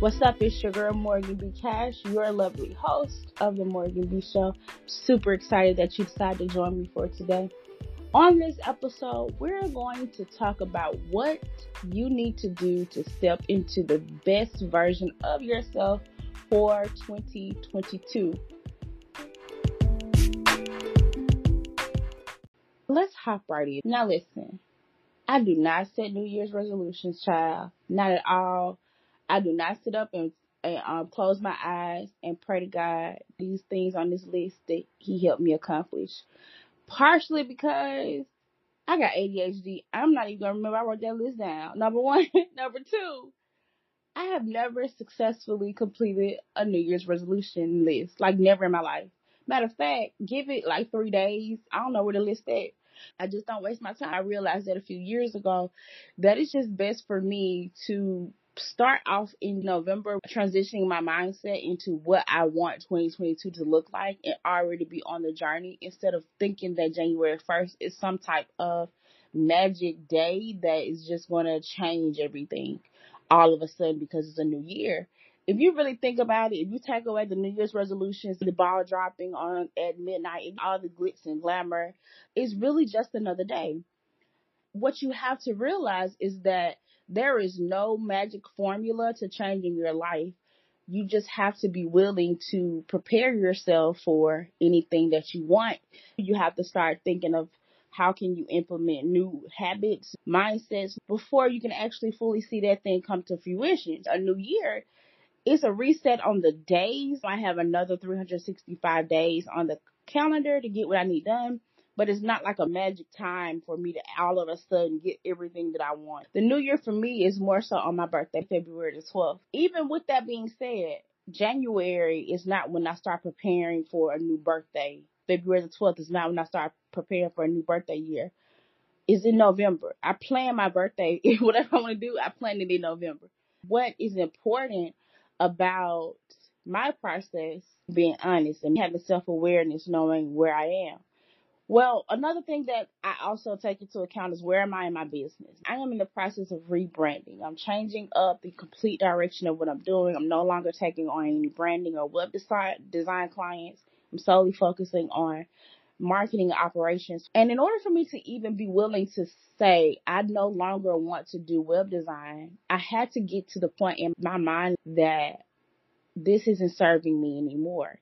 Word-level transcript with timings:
What's 0.00 0.22
up? 0.22 0.36
It's 0.40 0.62
your 0.62 0.70
girl 0.70 0.92
Morgan 0.94 1.34
B. 1.34 1.52
Cash, 1.60 1.94
your 2.04 2.30
lovely 2.30 2.72
host 2.72 3.32
of 3.40 3.56
the 3.56 3.64
Morgan 3.64 4.06
B. 4.06 4.20
Show. 4.20 4.54
Super 4.86 5.32
excited 5.32 5.76
that 5.78 5.98
you 5.98 6.04
decided 6.04 6.38
to 6.38 6.54
join 6.54 6.80
me 6.80 6.90
for 6.94 7.08
today. 7.08 7.50
On 8.14 8.38
this 8.38 8.54
episode, 8.64 9.34
we're 9.40 9.66
going 9.66 10.08
to 10.12 10.24
talk 10.24 10.60
about 10.60 10.96
what 11.10 11.40
you 11.90 12.08
need 12.08 12.38
to 12.38 12.48
do 12.48 12.84
to 12.84 13.02
step 13.18 13.42
into 13.48 13.82
the 13.82 13.98
best 14.24 14.62
version 14.70 15.10
of 15.24 15.42
yourself 15.42 16.00
for 16.48 16.84
2022. 17.08 18.34
Let's 22.86 23.14
hop 23.16 23.42
right 23.48 23.66
in. 23.66 23.80
Now, 23.84 24.06
listen, 24.06 24.60
I 25.26 25.40
do 25.40 25.56
not 25.56 25.88
set 25.96 26.12
New 26.12 26.24
Year's 26.24 26.52
resolutions, 26.52 27.20
child. 27.24 27.72
Not 27.88 28.12
at 28.12 28.22
all. 28.30 28.78
I 29.28 29.40
do 29.40 29.52
not 29.52 29.78
sit 29.84 29.94
up 29.94 30.10
and, 30.12 30.32
and 30.64 30.80
um, 30.86 31.08
close 31.08 31.40
my 31.40 31.54
eyes 31.64 32.08
and 32.22 32.40
pray 32.40 32.60
to 32.60 32.66
God 32.66 33.18
these 33.38 33.62
things 33.68 33.94
on 33.94 34.10
this 34.10 34.24
list 34.24 34.56
that 34.68 34.82
He 34.98 35.24
helped 35.24 35.42
me 35.42 35.52
accomplish. 35.52 36.12
Partially 36.86 37.42
because 37.42 38.24
I 38.88 38.98
got 38.98 39.12
ADHD. 39.12 39.84
I'm 39.92 40.14
not 40.14 40.28
even 40.28 40.40
gonna 40.40 40.54
remember 40.54 40.78
I 40.78 40.84
wrote 40.84 41.00
that 41.02 41.16
list 41.16 41.38
down. 41.38 41.78
Number 41.78 42.00
one. 42.00 42.26
Number 42.56 42.78
two. 42.78 43.32
I 44.16 44.24
have 44.32 44.44
never 44.44 44.88
successfully 44.88 45.74
completed 45.74 46.40
a 46.56 46.64
New 46.64 46.80
Year's 46.80 47.06
resolution 47.06 47.84
list. 47.84 48.18
Like 48.18 48.38
never 48.38 48.64
in 48.64 48.72
my 48.72 48.80
life. 48.80 49.10
Matter 49.46 49.66
of 49.66 49.76
fact, 49.76 50.12
give 50.24 50.48
it 50.48 50.66
like 50.66 50.90
three 50.90 51.10
days. 51.10 51.58
I 51.70 51.78
don't 51.78 51.92
know 51.92 52.02
where 52.02 52.14
the 52.14 52.20
list 52.20 52.48
at. 52.48 52.70
I 53.20 53.26
just 53.28 53.46
don't 53.46 53.62
waste 53.62 53.82
my 53.82 53.92
time. 53.92 54.12
I 54.12 54.18
realized 54.18 54.66
that 54.66 54.76
a 54.76 54.82
few 54.82 54.98
years 54.98 55.34
ago 55.34 55.70
that 56.18 56.38
it's 56.38 56.50
just 56.50 56.74
best 56.74 57.06
for 57.06 57.20
me 57.20 57.72
to 57.86 58.32
start 58.58 59.00
off 59.06 59.30
in 59.40 59.60
November 59.60 60.18
transitioning 60.28 60.86
my 60.86 61.00
mindset 61.00 61.62
into 61.62 61.92
what 61.92 62.24
I 62.28 62.44
want 62.44 62.82
2022 62.82 63.52
to 63.52 63.64
look 63.64 63.92
like 63.92 64.18
and 64.24 64.34
already 64.44 64.84
be 64.84 65.02
on 65.04 65.22
the 65.22 65.32
journey 65.32 65.78
instead 65.80 66.14
of 66.14 66.24
thinking 66.38 66.74
that 66.76 66.94
January 66.94 67.38
1st 67.48 67.76
is 67.80 67.96
some 67.98 68.18
type 68.18 68.46
of 68.58 68.88
magic 69.34 70.08
day 70.08 70.58
that 70.62 70.88
is 70.88 71.06
just 71.08 71.28
going 71.28 71.46
to 71.46 71.60
change 71.60 72.18
everything 72.18 72.80
all 73.30 73.54
of 73.54 73.62
a 73.62 73.68
sudden 73.68 73.98
because 73.98 74.28
it's 74.28 74.38
a 74.38 74.44
new 74.44 74.62
year. 74.66 75.08
If 75.46 75.58
you 75.58 75.74
really 75.74 75.96
think 75.96 76.18
about 76.18 76.52
it, 76.52 76.56
if 76.56 76.70
you 76.70 76.78
take 76.78 77.06
away 77.06 77.24
the 77.24 77.34
New 77.34 77.50
Year's 77.50 77.72
resolutions, 77.72 78.38
the 78.38 78.52
ball 78.52 78.84
dropping 78.84 79.34
on 79.34 79.70
at 79.78 79.98
midnight, 79.98 80.46
and 80.46 80.58
all 80.62 80.78
the 80.78 80.88
glitz 80.88 81.24
and 81.24 81.40
glamour, 81.40 81.94
it's 82.36 82.54
really 82.54 82.84
just 82.84 83.14
another 83.14 83.44
day. 83.44 83.80
What 84.72 85.00
you 85.00 85.10
have 85.10 85.40
to 85.44 85.54
realize 85.54 86.14
is 86.20 86.40
that 86.42 86.76
there 87.08 87.38
is 87.38 87.58
no 87.58 87.96
magic 87.96 88.42
formula 88.56 89.14
to 89.18 89.28
changing 89.28 89.76
your 89.76 89.92
life. 89.92 90.32
You 90.86 91.06
just 91.06 91.28
have 91.28 91.58
to 91.60 91.68
be 91.68 91.86
willing 91.86 92.38
to 92.50 92.84
prepare 92.88 93.34
yourself 93.34 93.98
for 94.04 94.48
anything 94.60 95.10
that 95.10 95.34
you 95.34 95.44
want. 95.44 95.78
You 96.16 96.34
have 96.36 96.56
to 96.56 96.64
start 96.64 97.00
thinking 97.04 97.34
of 97.34 97.48
how 97.90 98.12
can 98.12 98.36
you 98.36 98.46
implement 98.48 99.06
new 99.06 99.42
habits, 99.56 100.14
mindsets 100.26 100.96
before 101.08 101.48
you 101.48 101.60
can 101.60 101.72
actually 101.72 102.12
fully 102.12 102.40
see 102.40 102.60
that 102.62 102.82
thing 102.82 103.02
come 103.02 103.22
to 103.24 103.38
fruition. 103.38 104.02
A 104.06 104.18
new 104.18 104.36
year 104.36 104.84
it's 105.44 105.64
a 105.64 105.72
reset 105.72 106.20
on 106.20 106.42
the 106.42 106.52
days. 106.52 107.20
I 107.24 107.36
have 107.36 107.56
another 107.56 107.96
365 107.96 109.08
days 109.08 109.46
on 109.54 109.66
the 109.66 109.78
calendar 110.06 110.60
to 110.60 110.68
get 110.68 110.88
what 110.88 110.98
I 110.98 111.04
need 111.04 111.24
done 111.24 111.60
but 111.98 112.08
it's 112.08 112.22
not 112.22 112.44
like 112.44 112.60
a 112.60 112.66
magic 112.66 113.06
time 113.18 113.60
for 113.66 113.76
me 113.76 113.92
to 113.92 114.00
all 114.20 114.38
of 114.38 114.48
a 114.48 114.56
sudden 114.56 115.00
get 115.04 115.18
everything 115.26 115.72
that 115.72 115.82
I 115.82 115.94
want. 115.94 116.28
The 116.32 116.40
new 116.40 116.56
year 116.56 116.78
for 116.78 116.92
me 116.92 117.26
is 117.26 117.40
more 117.40 117.60
so 117.60 117.76
on 117.76 117.96
my 117.96 118.06
birthday, 118.06 118.46
February 118.48 118.94
the 118.94 119.02
12th. 119.02 119.40
Even 119.52 119.88
with 119.88 120.06
that 120.06 120.24
being 120.24 120.48
said, 120.60 121.00
January 121.28 122.20
is 122.20 122.46
not 122.46 122.70
when 122.70 122.86
I 122.86 122.94
start 122.94 123.24
preparing 123.24 123.82
for 123.82 124.12
a 124.12 124.18
new 124.18 124.38
birthday. 124.38 125.00
February 125.26 125.62
the 125.62 125.70
12th 125.70 125.98
is 125.98 126.08
not 126.08 126.28
when 126.28 126.38
I 126.38 126.44
start 126.44 126.70
preparing 126.92 127.30
for 127.34 127.42
a 127.42 127.48
new 127.48 127.64
birthday 127.64 127.96
year. 127.96 128.30
It's 129.08 129.24
in 129.24 129.36
November. 129.36 129.96
I 130.00 130.12
plan 130.12 130.54
my 130.54 130.68
birthday, 130.68 131.20
whatever 131.40 131.68
I 131.72 131.80
want 131.80 132.00
to 132.00 132.06
do, 132.06 132.16
I 132.22 132.28
plan 132.28 132.60
it 132.60 132.70
in 132.70 132.80
November. 132.80 133.26
What 133.66 133.94
is 133.98 134.16
important 134.16 134.94
about 135.40 136.14
my 136.64 136.92
process, 137.00 137.62
being 137.92 138.14
honest 138.22 138.62
and 138.62 138.78
having 138.78 139.00
self 139.00 139.26
awareness, 139.26 139.88
knowing 139.88 140.34
where 140.34 140.54
I 140.54 140.90
am. 140.92 140.98
Well, 141.70 142.06
another 142.08 142.40
thing 142.40 142.64
that 142.66 142.88
I 143.04 143.16
also 143.22 143.54
take 143.56 143.82
into 143.82 144.00
account 144.00 144.32
is 144.32 144.42
where 144.42 144.62
am 144.62 144.72
I 144.72 144.86
in 144.86 144.94
my 144.94 145.04
business? 145.04 145.60
I 145.66 145.74
am 145.74 145.92
in 145.92 145.98
the 145.98 146.06
process 146.06 146.50
of 146.50 146.60
rebranding. 146.60 147.42
I'm 147.44 147.56
changing 147.56 148.08
up 148.16 148.40
the 148.40 148.52
complete 148.52 149.00
direction 149.00 149.46
of 149.48 149.58
what 149.58 149.68
I'm 149.68 149.80
doing. 149.80 150.16
I'm 150.16 150.28
no 150.28 150.44
longer 150.44 150.72
taking 150.72 151.08
on 151.08 151.26
any 151.26 151.48
branding 151.48 151.98
or 151.98 152.08
web 152.08 152.32
design, 152.32 153.28
clients. 153.28 153.82
I'm 154.10 154.18
solely 154.18 154.52
focusing 154.52 155.10
on 155.10 155.44
marketing 155.98 156.52
operations. 156.52 157.28
And 157.34 157.50
in 157.50 157.58
order 157.58 157.78
for 157.82 157.90
me 157.90 158.06
to 158.06 158.28
even 158.28 158.56
be 158.56 158.68
willing 158.68 159.08
to 159.16 159.26
say 159.58 159.98
I 160.06 160.22
no 160.22 160.48
longer 160.48 160.96
want 160.96 161.28
to 161.28 161.38
do 161.38 161.60
web 161.60 161.90
design, 161.90 162.56
I 162.70 162.78
had 162.78 163.12
to 163.12 163.20
get 163.20 163.48
to 163.50 163.58
the 163.58 163.68
point 163.68 163.98
in 163.98 164.14
my 164.18 164.38
mind 164.38 164.76
that 164.86 165.42
this 166.16 166.48
isn't 166.48 166.76
serving 166.76 167.20
me 167.20 167.36
anymore. 167.38 167.98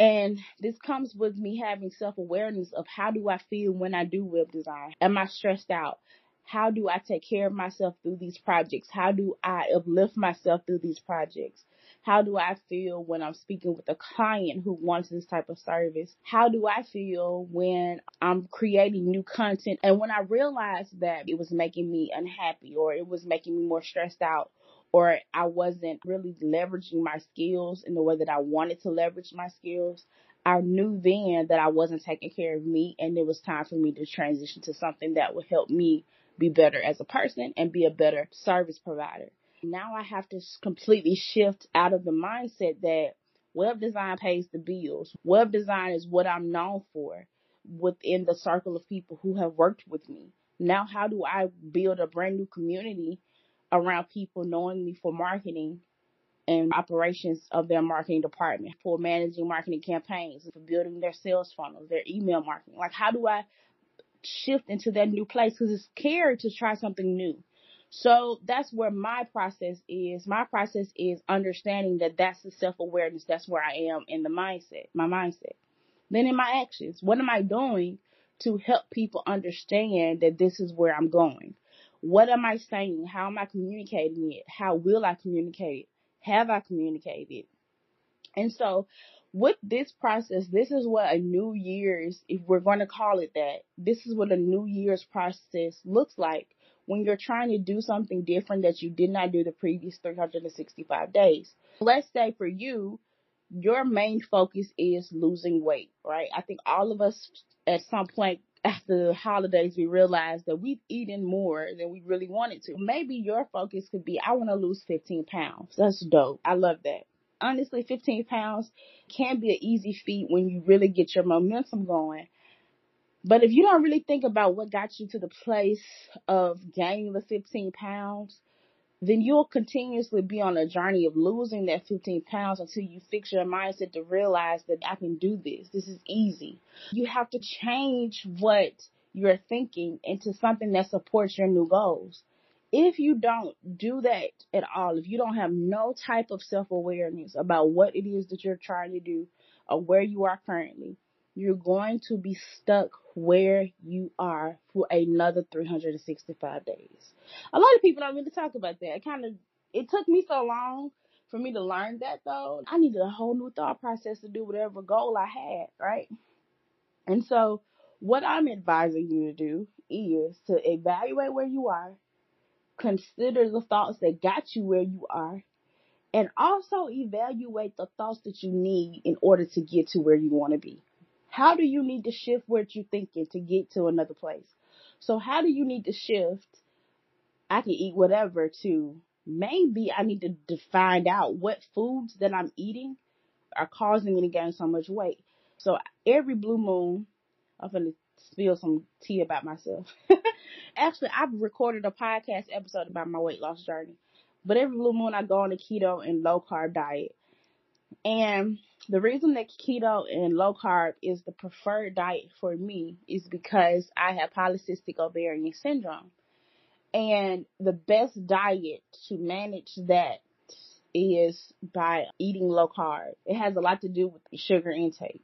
And 0.00 0.40
this 0.58 0.78
comes 0.78 1.14
with 1.14 1.36
me 1.36 1.58
having 1.58 1.90
self 1.90 2.16
awareness 2.16 2.72
of 2.72 2.86
how 2.88 3.10
do 3.10 3.28
I 3.28 3.36
feel 3.36 3.72
when 3.72 3.94
I 3.94 4.06
do 4.06 4.24
web 4.24 4.50
design? 4.50 4.94
Am 4.98 5.18
I 5.18 5.26
stressed 5.26 5.70
out? 5.70 5.98
How 6.44 6.70
do 6.70 6.88
I 6.88 6.98
take 6.98 7.22
care 7.22 7.46
of 7.46 7.52
myself 7.52 7.96
through 8.02 8.16
these 8.16 8.38
projects? 8.38 8.88
How 8.90 9.12
do 9.12 9.36
I 9.44 9.66
uplift 9.76 10.16
myself 10.16 10.62
through 10.66 10.78
these 10.78 10.98
projects? 10.98 11.64
How 12.02 12.22
do 12.22 12.38
I 12.38 12.56
feel 12.70 13.04
when 13.04 13.22
I'm 13.22 13.34
speaking 13.34 13.76
with 13.76 13.88
a 13.90 13.94
client 13.94 14.64
who 14.64 14.72
wants 14.72 15.10
this 15.10 15.26
type 15.26 15.50
of 15.50 15.58
service? 15.58 16.16
How 16.22 16.48
do 16.48 16.66
I 16.66 16.82
feel 16.82 17.46
when 17.50 18.00
I'm 18.22 18.48
creating 18.50 19.10
new 19.10 19.22
content? 19.22 19.80
And 19.82 20.00
when 20.00 20.10
I 20.10 20.20
realized 20.20 20.98
that 21.00 21.28
it 21.28 21.38
was 21.38 21.52
making 21.52 21.92
me 21.92 22.10
unhappy 22.16 22.74
or 22.74 22.94
it 22.94 23.06
was 23.06 23.26
making 23.26 23.54
me 23.54 23.66
more 23.66 23.82
stressed 23.82 24.22
out 24.22 24.50
or 24.92 25.18
I 25.32 25.46
wasn't 25.46 26.00
really 26.04 26.36
leveraging 26.42 27.02
my 27.02 27.18
skills 27.18 27.84
in 27.86 27.94
the 27.94 28.02
way 28.02 28.16
that 28.16 28.28
I 28.28 28.38
wanted 28.38 28.82
to 28.82 28.90
leverage 28.90 29.32
my 29.32 29.48
skills, 29.48 30.04
I 30.44 30.60
knew 30.60 31.00
then 31.02 31.46
that 31.48 31.60
I 31.60 31.68
wasn't 31.68 32.02
taking 32.02 32.30
care 32.30 32.56
of 32.56 32.64
me 32.64 32.96
and 32.98 33.16
it 33.16 33.26
was 33.26 33.40
time 33.40 33.64
for 33.64 33.76
me 33.76 33.92
to 33.92 34.06
transition 34.06 34.62
to 34.62 34.74
something 34.74 35.14
that 35.14 35.34
would 35.34 35.46
help 35.46 35.70
me 35.70 36.04
be 36.38 36.48
better 36.48 36.82
as 36.82 37.00
a 37.00 37.04
person 37.04 37.52
and 37.56 37.72
be 37.72 37.84
a 37.84 37.90
better 37.90 38.28
service 38.32 38.78
provider. 38.78 39.30
Now 39.62 39.94
I 39.94 40.02
have 40.02 40.28
to 40.30 40.40
completely 40.62 41.14
shift 41.14 41.66
out 41.74 41.92
of 41.92 42.04
the 42.04 42.12
mindset 42.12 42.80
that 42.80 43.10
web 43.52 43.80
design 43.80 44.16
pays 44.16 44.48
the 44.48 44.58
bills. 44.58 45.14
Web 45.22 45.52
design 45.52 45.92
is 45.92 46.06
what 46.06 46.26
I'm 46.26 46.50
known 46.50 46.82
for 46.94 47.26
within 47.78 48.24
the 48.24 48.34
circle 48.34 48.76
of 48.76 48.88
people 48.88 49.18
who 49.22 49.36
have 49.36 49.52
worked 49.52 49.84
with 49.86 50.08
me. 50.08 50.32
Now, 50.58 50.86
how 50.86 51.08
do 51.08 51.24
I 51.24 51.48
build 51.70 52.00
a 52.00 52.06
brand 52.06 52.36
new 52.36 52.46
community 52.46 53.18
around 53.72 54.08
people 54.10 54.44
knowing 54.44 54.84
me 54.84 54.94
for 54.94 55.12
marketing 55.12 55.80
and 56.48 56.72
operations 56.72 57.46
of 57.52 57.68
their 57.68 57.82
marketing 57.82 58.20
department, 58.22 58.74
for 58.82 58.98
managing 58.98 59.46
marketing 59.46 59.82
campaigns, 59.82 60.48
for 60.52 60.58
building 60.60 61.00
their 61.00 61.12
sales 61.12 61.52
funnels, 61.56 61.88
their 61.88 62.02
email 62.08 62.42
marketing. 62.42 62.78
Like, 62.78 62.92
how 62.92 63.10
do 63.12 63.26
I 63.26 63.44
shift 64.22 64.68
into 64.68 64.90
that 64.92 65.08
new 65.08 65.24
place? 65.24 65.52
Because 65.52 65.72
it's 65.72 65.88
scary 65.96 66.36
to 66.38 66.50
try 66.50 66.74
something 66.74 67.16
new. 67.16 67.42
So 67.90 68.40
that's 68.44 68.72
where 68.72 68.90
my 68.90 69.24
process 69.32 69.78
is. 69.88 70.26
My 70.26 70.44
process 70.44 70.86
is 70.96 71.20
understanding 71.28 71.98
that 71.98 72.16
that's 72.16 72.42
the 72.42 72.50
self 72.52 72.76
awareness. 72.80 73.24
That's 73.26 73.48
where 73.48 73.62
I 73.62 73.92
am 73.92 74.04
in 74.08 74.22
the 74.22 74.28
mindset, 74.30 74.88
my 74.94 75.06
mindset. 75.06 75.54
Then 76.10 76.26
in 76.26 76.36
my 76.36 76.62
actions, 76.62 77.00
what 77.02 77.18
am 77.18 77.30
I 77.30 77.42
doing 77.42 77.98
to 78.40 78.56
help 78.58 78.90
people 78.90 79.22
understand 79.26 80.20
that 80.20 80.38
this 80.38 80.60
is 80.60 80.72
where 80.72 80.94
I'm 80.94 81.10
going? 81.10 81.54
What 82.00 82.28
am 82.28 82.44
I 82.44 82.56
saying? 82.56 83.06
How 83.06 83.26
am 83.26 83.38
I 83.38 83.46
communicating 83.46 84.32
it? 84.32 84.44
How 84.48 84.74
will 84.74 85.04
I 85.04 85.14
communicate? 85.14 85.82
it? 85.82 85.88
Have 86.20 86.50
I 86.50 86.60
communicated? 86.60 87.44
And 88.36 88.52
so 88.52 88.86
with 89.32 89.56
this 89.62 89.92
process, 89.92 90.46
this 90.50 90.70
is 90.70 90.86
what 90.86 91.12
a 91.12 91.18
New 91.18 91.52
Year's, 91.52 92.22
if 92.28 92.42
we're 92.46 92.60
going 92.60 92.80
to 92.80 92.86
call 92.86 93.18
it 93.18 93.32
that, 93.34 93.58
this 93.78 94.06
is 94.06 94.14
what 94.14 94.32
a 94.32 94.36
New 94.36 94.66
Year's 94.66 95.04
process 95.04 95.80
looks 95.84 96.14
like 96.16 96.48
when 96.86 97.04
you're 97.04 97.16
trying 97.16 97.50
to 97.50 97.58
do 97.58 97.80
something 97.80 98.24
different 98.24 98.62
that 98.62 98.82
you 98.82 98.90
did 98.90 99.10
not 99.10 99.30
do 99.30 99.44
the 99.44 99.52
previous 99.52 99.96
365 99.98 101.12
days. 101.12 101.54
Let's 101.80 102.08
say 102.12 102.34
for 102.36 102.46
you, 102.46 102.98
your 103.50 103.84
main 103.84 104.20
focus 104.20 104.68
is 104.76 105.08
losing 105.12 105.62
weight, 105.62 105.90
right? 106.04 106.28
I 106.36 106.42
think 106.42 106.60
all 106.66 106.92
of 106.92 107.00
us 107.00 107.30
at 107.66 107.82
some 107.90 108.06
point 108.06 108.40
after 108.64 109.06
the 109.06 109.14
holidays, 109.14 109.74
we 109.76 109.86
realized 109.86 110.46
that 110.46 110.56
we've 110.56 110.80
eaten 110.88 111.24
more 111.24 111.68
than 111.76 111.90
we 111.90 112.02
really 112.04 112.28
wanted 112.28 112.62
to. 112.64 112.74
Maybe 112.76 113.16
your 113.16 113.48
focus 113.52 113.88
could 113.90 114.04
be, 114.04 114.20
I 114.24 114.32
want 114.32 114.50
to 114.50 114.56
lose 114.56 114.82
15 114.86 115.24
pounds. 115.24 115.74
That's 115.76 116.00
dope. 116.00 116.40
I 116.44 116.54
love 116.54 116.78
that. 116.84 117.04
Honestly, 117.40 117.82
15 117.82 118.26
pounds 118.26 118.70
can 119.16 119.40
be 119.40 119.50
an 119.50 119.58
easy 119.64 119.94
feat 120.04 120.26
when 120.28 120.48
you 120.48 120.62
really 120.66 120.88
get 120.88 121.14
your 121.14 121.24
momentum 121.24 121.86
going. 121.86 122.28
But 123.24 123.42
if 123.42 123.50
you 123.50 123.62
don't 123.62 123.82
really 123.82 124.04
think 124.06 124.24
about 124.24 124.56
what 124.56 124.70
got 124.70 124.98
you 124.98 125.08
to 125.08 125.18
the 125.18 125.28
place 125.28 125.84
of 126.28 126.58
gaining 126.74 127.12
the 127.12 127.22
15 127.22 127.72
pounds, 127.72 128.38
then 129.02 129.22
you'll 129.22 129.46
continuously 129.46 130.20
be 130.20 130.42
on 130.42 130.56
a 130.56 130.66
journey 130.66 131.06
of 131.06 131.16
losing 131.16 131.66
that 131.66 131.86
15 131.86 132.22
pounds 132.22 132.60
until 132.60 132.82
you 132.82 133.00
fix 133.10 133.32
your 133.32 133.44
mindset 133.44 133.92
to 133.92 134.02
realize 134.02 134.62
that 134.68 134.78
I 134.86 134.96
can 134.96 135.16
do 135.16 135.40
this. 135.42 135.68
This 135.72 135.88
is 135.88 135.98
easy. 136.06 136.60
You 136.92 137.06
have 137.06 137.30
to 137.30 137.40
change 137.40 138.26
what 138.38 138.72
you're 139.12 139.40
thinking 139.48 139.98
into 140.04 140.34
something 140.34 140.72
that 140.72 140.90
supports 140.90 141.38
your 141.38 141.48
new 141.48 141.66
goals. 141.66 142.22
If 142.72 142.98
you 142.98 143.16
don't 143.16 143.56
do 143.76 144.02
that 144.02 144.30
at 144.54 144.64
all, 144.76 144.96
if 144.96 145.08
you 145.08 145.18
don't 145.18 145.34
have 145.34 145.50
no 145.50 145.94
type 146.06 146.30
of 146.30 146.42
self 146.42 146.70
awareness 146.70 147.34
about 147.36 147.70
what 147.70 147.96
it 147.96 148.08
is 148.08 148.28
that 148.28 148.44
you're 148.44 148.60
trying 148.62 148.92
to 148.92 149.00
do 149.00 149.26
or 149.68 149.80
where 149.80 150.02
you 150.02 150.24
are 150.24 150.40
currently, 150.46 150.96
you're 151.40 151.54
going 151.54 152.00
to 152.08 152.16
be 152.16 152.34
stuck 152.34 152.90
where 153.14 153.68
you 153.82 154.12
are 154.18 154.58
for 154.72 154.86
another 154.90 155.44
365 155.50 156.64
days. 156.64 157.14
A 157.52 157.58
lot 157.58 157.74
of 157.74 157.82
people 157.82 158.02
don't 158.02 158.14
really 158.14 158.30
talk 158.30 158.54
about 158.54 158.78
that. 158.80 158.96
It 158.96 159.04
kind 159.04 159.24
of, 159.24 159.34
it 159.72 159.88
took 159.88 160.06
me 160.06 160.24
so 160.28 160.44
long 160.44 160.90
for 161.30 161.38
me 161.38 161.52
to 161.52 161.60
learn 161.60 161.98
that 162.00 162.20
though. 162.24 162.62
I 162.66 162.78
needed 162.78 163.00
a 163.00 163.08
whole 163.08 163.34
new 163.34 163.50
thought 163.50 163.80
process 163.80 164.20
to 164.20 164.28
do 164.28 164.44
whatever 164.44 164.82
goal 164.82 165.16
I 165.16 165.26
had, 165.26 165.66
right? 165.78 166.08
And 167.06 167.24
so 167.24 167.62
what 168.00 168.24
I'm 168.24 168.48
advising 168.48 169.10
you 169.10 169.26
to 169.28 169.32
do 169.32 169.68
is 169.88 170.38
to 170.46 170.58
evaluate 170.62 171.32
where 171.32 171.46
you 171.46 171.68
are, 171.68 171.92
consider 172.78 173.48
the 173.50 173.60
thoughts 173.62 173.98
that 174.00 174.22
got 174.22 174.54
you 174.54 174.62
where 174.62 174.82
you 174.82 175.06
are, 175.10 175.42
and 176.12 176.28
also 176.36 176.88
evaluate 176.88 177.76
the 177.76 177.86
thoughts 177.96 178.20
that 178.24 178.42
you 178.42 178.52
need 178.52 179.02
in 179.04 179.16
order 179.20 179.46
to 179.46 179.60
get 179.60 179.88
to 179.88 180.00
where 180.00 180.16
you 180.16 180.30
want 180.30 180.52
to 180.52 180.58
be. 180.58 180.82
How 181.30 181.54
do 181.54 181.64
you 181.64 181.82
need 181.82 182.04
to 182.04 182.12
shift 182.12 182.44
what 182.48 182.74
you're 182.74 182.84
thinking 182.90 183.26
to 183.32 183.40
get 183.40 183.70
to 183.72 183.86
another 183.86 184.14
place? 184.14 184.46
So 184.98 185.18
how 185.18 185.42
do 185.42 185.48
you 185.48 185.64
need 185.64 185.84
to 185.86 185.92
shift? 185.92 186.46
I 187.48 187.62
can 187.62 187.72
eat 187.72 187.94
whatever 187.94 188.50
to 188.62 188.96
maybe 189.26 189.92
I 189.96 190.02
need 190.02 190.20
to, 190.22 190.34
to 190.48 190.62
find 190.72 191.06
out 191.06 191.36
what 191.36 191.64
foods 191.74 192.16
that 192.20 192.34
I'm 192.34 192.52
eating 192.56 192.96
are 193.56 193.68
causing 193.68 194.14
me 194.14 194.22
to 194.22 194.28
gain 194.28 194.52
so 194.52 194.66
much 194.66 194.88
weight. 194.88 195.20
So 195.58 195.78
every 196.06 196.34
blue 196.34 196.58
moon, 196.58 197.06
I'm 197.58 197.70
gonna 197.70 197.90
spill 198.16 198.56
some 198.56 198.84
tea 199.02 199.20
about 199.20 199.44
myself. 199.44 199.86
Actually, 200.76 201.10
I've 201.16 201.32
recorded 201.34 201.84
a 201.84 201.90
podcast 201.90 202.46
episode 202.50 202.88
about 202.88 203.08
my 203.08 203.18
weight 203.18 203.40
loss 203.40 203.62
journey. 203.62 203.94
But 204.44 204.56
every 204.56 204.76
blue 204.76 204.92
moon 204.92 205.14
I 205.14 205.22
go 205.22 205.40
on 205.40 205.52
a 205.52 205.56
keto 205.56 206.06
and 206.06 206.22
low 206.22 206.42
carb 206.48 206.74
diet. 206.74 207.14
And 208.04 208.58
the 208.88 209.00
reason 209.00 209.34
that 209.34 209.50
keto 209.50 210.04
and 210.10 210.36
low 210.36 210.54
carb 210.54 210.94
is 211.02 211.22
the 211.22 211.32
preferred 211.32 211.94
diet 211.94 212.30
for 212.40 212.56
me 212.56 212.96
is 213.06 213.28
because 213.28 213.90
I 213.96 214.12
have 214.12 214.32
polycystic 214.32 214.98
ovarian 214.98 215.52
syndrome. 215.52 216.10
And 216.92 217.46
the 217.60 217.72
best 217.72 218.26
diet 218.26 218.82
to 219.08 219.16
manage 219.16 219.72
that 219.86 220.22
is 220.92 221.52
by 221.62 222.04
eating 222.18 222.48
low 222.48 222.68
carb. 222.68 223.12
It 223.26 223.36
has 223.36 223.54
a 223.56 223.60
lot 223.60 223.82
to 223.82 223.88
do 223.88 224.08
with 224.08 224.40
sugar 224.40 224.70
intake 224.70 225.22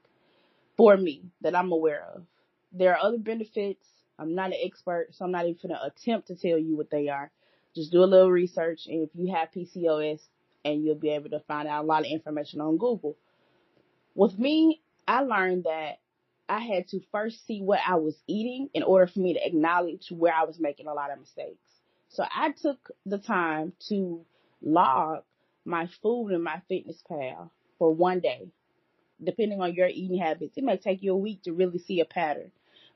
for 0.77 0.97
me 0.97 1.25
that 1.41 1.57
I'm 1.57 1.73
aware 1.73 2.05
of. 2.15 2.23
There 2.73 2.93
are 2.93 3.05
other 3.05 3.19
benefits. 3.19 3.85
I'm 4.19 4.35
not 4.35 4.51
an 4.51 4.59
expert, 4.63 5.09
so 5.13 5.25
I'm 5.25 5.33
not 5.33 5.47
even 5.47 5.59
going 5.63 5.75
to 5.75 5.85
attempt 5.85 6.29
to 6.29 6.37
tell 6.37 6.59
you 6.59 6.77
what 6.77 6.91
they 6.91 7.09
are. 7.09 7.31
Just 7.75 7.93
do 7.93 8.03
a 8.03 8.07
little 8.07 8.31
research, 8.31 8.87
and 8.87 9.03
if 9.03 9.11
you 9.15 9.35
have 9.35 9.51
PCOS, 9.55 10.21
and 10.67 10.85
you'll 10.85 10.97
be 10.97 11.11
able 11.11 11.31
to 11.31 11.41
find 11.41 11.69
out 11.69 11.85
a 11.85 11.87
lot 11.87 12.05
of 12.05 12.11
information 12.11 12.61
on 12.61 12.77
Google. 12.77 13.17
With 14.15 14.39
me, 14.39 14.83
I 15.07 15.21
learned 15.21 15.65
that 15.65 16.01
I 16.49 16.59
had 16.59 16.89
to 16.89 17.01
first 17.13 17.47
see 17.47 17.63
what 17.63 17.81
I 17.87 17.97
was 17.97 18.17
eating 18.27 18.69
in 18.75 18.83
order 18.83 19.07
for 19.07 19.21
me 19.21 19.35
to 19.35 19.47
acknowledge 19.47 20.09
where 20.11 20.35
I 20.35 20.45
was 20.45 20.59
making 20.59 20.89
a 20.89 20.95
lot 20.95 21.13
of 21.13 21.21
mistakes. 21.21 21.59
So 22.09 22.25
I 22.25 22.51
took 22.51 22.91
the 23.05 23.19
time 23.19 23.73
to 23.89 24.25
log 24.61 25.23
my 25.65 25.89
food 26.03 26.31
in 26.31 26.45
MyFitnessPal 26.45 27.51
for 27.79 27.95
one 27.95 28.21
day. 28.21 28.49
Depending 29.23 29.61
on 29.61 29.75
your 29.75 29.89
eating 29.89 30.19
habits, 30.19 30.57
it 30.57 30.65
may 30.65 30.77
take 30.77 31.03
you 31.03 31.13
a 31.13 31.17
week 31.17 31.43
to 31.45 31.53
really 31.53 31.79
see 31.79 32.01
a 32.01 32.05
pattern. 32.05 32.51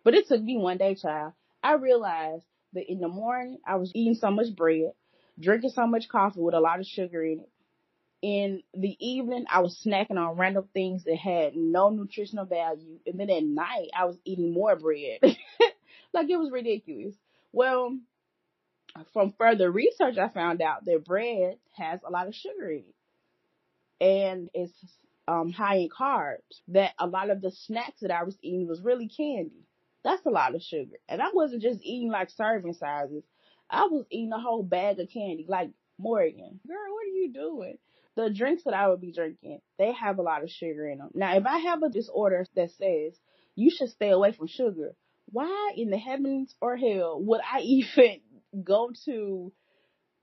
But 0.04 0.14
it 0.14 0.28
took 0.28 0.42
me 0.42 0.56
one 0.56 0.76
day, 0.76 0.94
child. 0.94 1.32
I 1.62 1.74
realized 1.74 2.44
that 2.72 2.90
in 2.90 3.00
the 3.00 3.08
morning 3.08 3.58
I 3.66 3.76
was 3.76 3.90
eating 3.94 4.14
so 4.14 4.30
much 4.30 4.54
bread, 4.54 4.92
drinking 5.38 5.70
so 5.70 5.86
much 5.86 6.08
coffee 6.08 6.40
with 6.40 6.54
a 6.54 6.60
lot 6.60 6.80
of 6.80 6.86
sugar 6.86 7.22
in 7.24 7.40
it, 7.40 7.48
in 8.22 8.62
the 8.74 8.96
evening, 9.00 9.46
I 9.50 9.60
was 9.60 9.82
snacking 9.84 10.18
on 10.18 10.36
random 10.36 10.68
things 10.74 11.04
that 11.04 11.16
had 11.16 11.56
no 11.56 11.88
nutritional 11.88 12.44
value. 12.44 12.98
And 13.06 13.18
then 13.18 13.30
at 13.30 13.42
night, 13.42 13.88
I 13.96 14.04
was 14.04 14.18
eating 14.24 14.52
more 14.52 14.76
bread. 14.76 15.20
like 16.12 16.28
it 16.28 16.36
was 16.36 16.50
ridiculous. 16.50 17.14
Well, 17.52 17.98
from 19.12 19.32
further 19.38 19.70
research, 19.70 20.18
I 20.18 20.28
found 20.28 20.60
out 20.60 20.84
that 20.84 21.04
bread 21.04 21.56
has 21.76 22.00
a 22.06 22.10
lot 22.10 22.28
of 22.28 22.34
sugar 22.34 22.70
in 22.70 22.78
it. 22.78 22.94
And 24.02 24.50
it's 24.54 24.72
um, 25.26 25.52
high 25.52 25.76
in 25.76 25.88
carbs. 25.88 26.60
That 26.68 26.92
a 26.98 27.06
lot 27.06 27.30
of 27.30 27.40
the 27.40 27.50
snacks 27.50 28.00
that 28.00 28.10
I 28.10 28.24
was 28.24 28.36
eating 28.42 28.68
was 28.68 28.82
really 28.82 29.08
candy. 29.08 29.66
That's 30.04 30.24
a 30.26 30.30
lot 30.30 30.54
of 30.54 30.62
sugar. 30.62 30.96
And 31.08 31.22
I 31.22 31.28
wasn't 31.32 31.62
just 31.62 31.80
eating 31.82 32.10
like 32.10 32.30
serving 32.30 32.74
sizes. 32.74 33.24
I 33.70 33.84
was 33.84 34.04
eating 34.10 34.32
a 34.32 34.40
whole 34.40 34.62
bag 34.62 34.98
of 34.98 35.08
candy. 35.10 35.46
Like, 35.48 35.70
Morgan, 35.98 36.60
girl, 36.66 36.92
what 36.92 37.04
are 37.04 37.16
you 37.16 37.32
doing? 37.32 37.78
The 38.20 38.34
drinks 38.34 38.64
that 38.64 38.74
I 38.74 38.88
would 38.88 39.00
be 39.00 39.12
drinking, 39.12 39.60
they 39.78 39.92
have 39.92 40.18
a 40.18 40.22
lot 40.22 40.42
of 40.42 40.50
sugar 40.50 40.88
in 40.88 40.98
them. 40.98 41.10
Now, 41.14 41.36
if 41.36 41.46
I 41.46 41.58
have 41.58 41.82
a 41.82 41.88
disorder 41.88 42.46
that 42.54 42.70
says 42.72 43.18
you 43.56 43.70
should 43.70 43.90
stay 43.90 44.10
away 44.10 44.32
from 44.32 44.46
sugar, 44.46 44.94
why 45.30 45.72
in 45.76 45.90
the 45.90 45.98
heavens 45.98 46.54
or 46.60 46.76
hell 46.76 47.20
would 47.20 47.40
I 47.40 47.60
even 47.62 48.20
go 48.64 48.90
to 49.04 49.52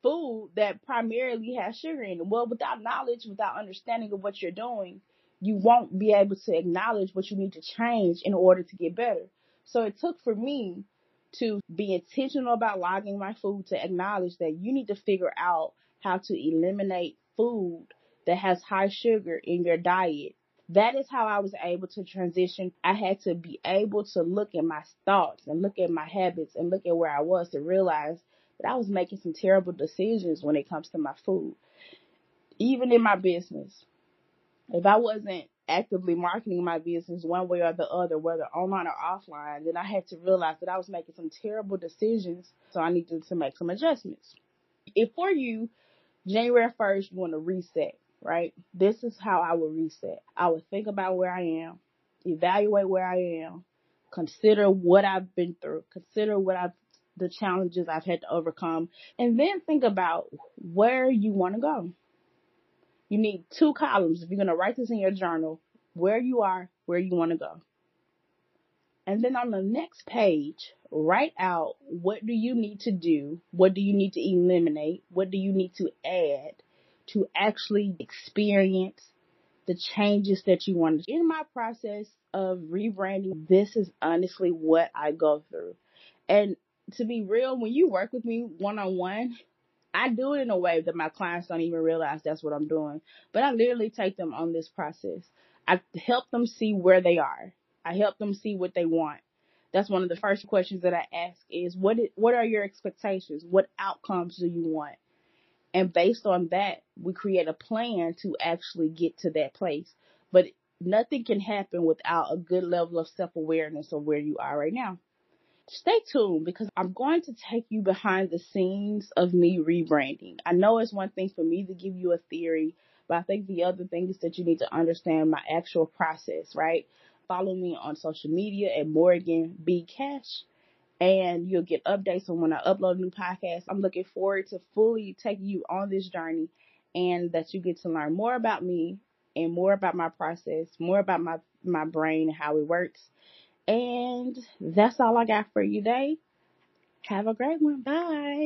food 0.03 0.51
that 0.55 0.85
primarily 0.85 1.55
has 1.55 1.77
sugar 1.77 2.03
in 2.03 2.19
it? 2.19 2.27
Well, 2.27 2.47
without 2.47 2.81
knowledge, 2.81 3.25
without 3.27 3.59
understanding 3.59 4.11
of 4.13 4.21
what 4.21 4.41
you're 4.41 4.51
doing, 4.51 5.01
you 5.39 5.55
won't 5.55 5.97
be 5.97 6.13
able 6.13 6.35
to 6.35 6.57
acknowledge 6.57 7.13
what 7.13 7.29
you 7.29 7.37
need 7.37 7.53
to 7.53 7.61
change 7.61 8.21
in 8.23 8.33
order 8.33 8.63
to 8.63 8.75
get 8.75 8.95
better. 8.95 9.27
So 9.65 9.83
it 9.83 9.99
took 9.99 10.19
for 10.23 10.33
me 10.33 10.83
to 11.39 11.59
be 11.73 11.93
intentional 11.93 12.53
about 12.53 12.79
logging 12.79 13.19
my 13.19 13.33
food 13.33 13.67
to 13.67 13.83
acknowledge 13.83 14.37
that 14.37 14.57
you 14.59 14.73
need 14.73 14.87
to 14.87 14.95
figure 14.95 15.31
out 15.37 15.73
how 16.01 16.17
to 16.17 16.33
eliminate 16.33 17.17
food 17.37 17.87
that 18.25 18.37
has 18.37 18.61
high 18.61 18.89
sugar 18.89 19.39
in 19.41 19.63
your 19.63 19.77
diet. 19.77 20.35
That 20.69 20.95
is 20.95 21.07
how 21.09 21.27
I 21.27 21.39
was 21.39 21.53
able 21.63 21.87
to 21.89 22.03
transition. 22.03 22.73
I 22.83 22.93
had 22.93 23.21
to 23.21 23.35
be 23.35 23.59
able 23.63 24.03
to 24.05 24.21
look 24.21 24.53
at 24.53 24.65
my 24.65 24.83
thoughts 25.05 25.47
and 25.47 25.61
look 25.61 25.79
at 25.79 25.89
my 25.89 26.05
habits 26.05 26.55
and 26.55 26.69
look 26.69 26.85
at 26.85 26.97
where 26.97 27.15
I 27.15 27.21
was 27.21 27.49
to 27.49 27.61
realize 27.61 28.19
that 28.59 28.69
I 28.69 28.75
was 28.75 28.89
making 28.89 29.19
some 29.19 29.33
terrible 29.33 29.71
decisions 29.71 30.43
when 30.43 30.57
it 30.57 30.67
comes 30.67 30.89
to 30.89 30.97
my 30.97 31.13
food. 31.25 31.55
Even 32.59 32.91
in 32.91 33.01
my 33.01 33.15
business, 33.15 33.85
if 34.69 34.85
I 34.85 34.97
wasn't 34.97 35.45
actively 35.69 36.15
marketing 36.15 36.63
my 36.63 36.79
business 36.79 37.23
one 37.23 37.47
way 37.47 37.61
or 37.61 37.73
the 37.73 37.87
other, 37.87 38.17
whether 38.17 38.45
online 38.45 38.87
or 38.87 38.93
offline, 38.93 39.65
then 39.65 39.77
I 39.77 39.83
had 39.83 40.07
to 40.07 40.17
realize 40.17 40.57
that 40.59 40.69
I 40.69 40.77
was 40.77 40.89
making 40.89 41.15
some 41.15 41.29
terrible 41.29 41.77
decisions. 41.77 42.51
So 42.71 42.81
I 42.81 42.91
needed 42.91 43.27
to 43.27 43.35
make 43.35 43.57
some 43.57 43.69
adjustments. 43.69 44.35
If 44.95 45.13
for 45.13 45.29
you, 45.29 45.69
January 46.27 46.71
1st, 46.79 47.11
you 47.11 47.17
want 47.17 47.33
to 47.33 47.39
reset, 47.39 47.97
right? 48.21 48.53
This 48.73 49.03
is 49.03 49.15
how 49.19 49.41
I 49.41 49.53
would 49.53 49.75
reset. 49.75 50.21
I 50.35 50.49
would 50.49 50.67
think 50.69 50.87
about 50.87 51.17
where 51.17 51.33
I 51.33 51.63
am, 51.63 51.79
evaluate 52.25 52.89
where 52.89 53.07
I 53.07 53.45
am, 53.45 53.63
consider 54.11 54.69
what 54.69 55.05
I've 55.05 55.33
been 55.35 55.55
through, 55.61 55.83
consider 55.91 56.37
what 56.37 56.55
I've, 56.55 56.71
the 57.15 57.29
challenges 57.29 57.87
I've 57.87 58.05
had 58.05 58.21
to 58.21 58.29
overcome, 58.29 58.89
and 59.17 59.39
then 59.39 59.61
think 59.61 59.83
about 59.83 60.27
where 60.57 61.09
you 61.09 61.31
want 61.31 61.55
to 61.55 61.61
go. 61.61 61.93
You 63.09 63.17
need 63.19 63.45
two 63.57 63.73
columns. 63.73 64.21
If 64.21 64.29
you're 64.29 64.37
going 64.37 64.47
to 64.47 64.55
write 64.55 64.75
this 64.75 64.91
in 64.91 64.99
your 64.99 65.11
journal, 65.11 65.61
where 65.93 66.19
you 66.19 66.41
are, 66.41 66.69
where 66.85 66.99
you 66.99 67.15
want 67.15 67.31
to 67.31 67.37
go. 67.37 67.61
And 69.05 69.23
then 69.23 69.37
on 69.37 69.51
the 69.51 69.61
next 69.61 70.05
page, 70.05 70.73
write 70.91 71.33
out 71.39 71.75
what 71.81 72.25
do 72.25 72.33
you 72.33 72.55
need 72.55 72.81
to 72.81 72.91
do? 72.91 73.39
What 73.51 73.73
do 73.73 73.81
you 73.81 73.93
need 73.93 74.13
to 74.13 74.21
eliminate? 74.21 75.03
What 75.09 75.31
do 75.31 75.37
you 75.37 75.51
need 75.53 75.75
to 75.75 75.89
add 76.05 76.53
to 77.13 77.27
actually 77.35 77.95
experience 77.99 79.01
the 79.67 79.75
changes 79.75 80.41
that 80.45 80.65
you 80.65 80.77
want. 80.77 81.03
In 81.07 81.27
my 81.27 81.43
process 81.53 82.07
of 82.33 82.59
rebranding, 82.71 83.47
this 83.47 83.75
is 83.75 83.89
honestly 84.01 84.49
what 84.49 84.89
I 84.95 85.11
go 85.11 85.43
through. 85.49 85.75
And 86.27 86.55
to 86.93 87.05
be 87.05 87.23
real, 87.23 87.59
when 87.59 87.73
you 87.73 87.89
work 87.89 88.13
with 88.13 88.25
me 88.25 88.47
one 88.57 88.79
on 88.79 88.97
one, 88.97 89.37
I 89.93 90.09
do 90.09 90.33
it 90.33 90.41
in 90.41 90.49
a 90.49 90.57
way 90.57 90.81
that 90.81 90.95
my 90.95 91.09
clients 91.09 91.47
don't 91.47 91.61
even 91.61 91.79
realize 91.79 92.21
that's 92.23 92.43
what 92.43 92.53
I'm 92.53 92.67
doing. 92.67 93.01
But 93.33 93.43
I 93.43 93.51
literally 93.51 93.89
take 93.89 94.15
them 94.15 94.33
on 94.33 94.53
this 94.53 94.69
process. 94.69 95.21
I 95.67 95.81
help 96.05 96.29
them 96.31 96.47
see 96.47 96.73
where 96.73 97.01
they 97.01 97.17
are. 97.17 97.53
I 97.83 97.97
help 97.97 98.17
them 98.17 98.33
see 98.33 98.55
what 98.55 98.73
they 98.73 98.85
want. 98.85 99.19
That's 99.73 99.89
one 99.89 100.03
of 100.03 100.09
the 100.09 100.15
first 100.15 100.47
questions 100.47 100.83
that 100.83 100.93
I 100.93 101.07
ask 101.13 101.39
is 101.49 101.75
what 101.75 101.99
is, 101.99 102.09
what 102.15 102.33
are 102.35 102.45
your 102.45 102.63
expectations? 102.63 103.43
What 103.49 103.69
outcomes 103.79 104.37
do 104.37 104.47
you 104.47 104.65
want? 104.67 104.95
And 105.73 105.93
based 105.93 106.25
on 106.25 106.49
that, 106.51 106.83
we 107.01 107.13
create 107.13 107.47
a 107.47 107.53
plan 107.53 108.15
to 108.23 108.35
actually 108.41 108.89
get 108.89 109.17
to 109.19 109.31
that 109.31 109.53
place. 109.53 109.93
But 110.31 110.45
nothing 110.81 111.25
can 111.25 111.39
happen 111.39 111.83
without 111.85 112.33
a 112.33 112.37
good 112.37 112.63
level 112.63 112.99
of 112.99 113.07
self-awareness 113.09 113.93
of 113.93 114.03
where 114.03 114.17
you 114.19 114.37
are 114.37 114.57
right 114.57 114.73
now. 114.73 114.99
stay 115.69 115.99
tuned 116.11 116.45
because 116.45 116.69
I'm 116.77 116.93
going 116.93 117.21
to 117.23 117.33
take 117.33 117.65
you 117.69 117.81
behind 117.81 118.29
the 118.29 118.39
scenes 118.39 119.11
of 119.17 119.33
me 119.33 119.59
rebranding. 119.59 120.37
I 120.45 120.53
know 120.53 120.79
it's 120.79 120.93
one 120.93 121.09
thing 121.09 121.29
for 121.29 121.43
me 121.43 121.65
to 121.65 121.73
give 121.73 121.95
you 121.95 122.13
a 122.13 122.17
theory, 122.29 122.75
but 123.07 123.17
I 123.17 123.21
think 123.23 123.47
the 123.47 123.63
other 123.63 123.85
thing 123.85 124.09
is 124.09 124.17
that 124.19 124.37
you 124.37 124.45
need 124.45 124.59
to 124.59 124.73
understand 124.73 125.31
my 125.31 125.41
actual 125.51 125.85
process, 125.85 126.55
right? 126.55 126.87
Follow 127.27 127.55
me 127.55 127.77
on 127.79 127.95
social 127.95 128.29
media 128.31 128.69
at 128.77 128.87
Morgan 128.87 129.55
B 129.63 129.85
Cash 129.87 130.43
and 130.99 131.49
you'll 131.49 131.61
get 131.63 131.83
updates 131.85 132.29
on 132.29 132.41
when 132.41 132.53
I 132.53 132.61
upload 132.63 132.97
new 132.97 133.11
podcasts. 133.11 133.65
I'm 133.69 133.81
looking 133.81 134.05
forward 134.05 134.47
to 134.47 134.59
fully 134.73 135.15
taking 135.21 135.45
you 135.45 135.63
on 135.69 135.89
this 135.89 136.07
journey 136.09 136.49
and 136.95 137.31
that 137.33 137.53
you 137.53 137.61
get 137.61 137.81
to 137.81 137.89
learn 137.89 138.13
more 138.15 138.35
about 138.35 138.63
me 138.63 138.97
and 139.35 139.53
more 139.53 139.73
about 139.73 139.95
my 139.95 140.09
process, 140.09 140.67
more 140.79 140.99
about 140.99 141.21
my, 141.21 141.37
my 141.63 141.85
brain 141.85 142.29
and 142.29 142.37
how 142.37 142.57
it 142.57 142.67
works. 142.67 143.09
And 143.67 144.37
that's 144.59 144.99
all 144.99 145.17
I 145.17 145.25
got 145.25 145.47
for 145.53 145.61
you 145.63 145.81
today. 145.81 146.17
Have 147.05 147.27
a 147.27 147.33
great 147.33 147.61
one. 147.61 147.81
Bye. 147.81 148.45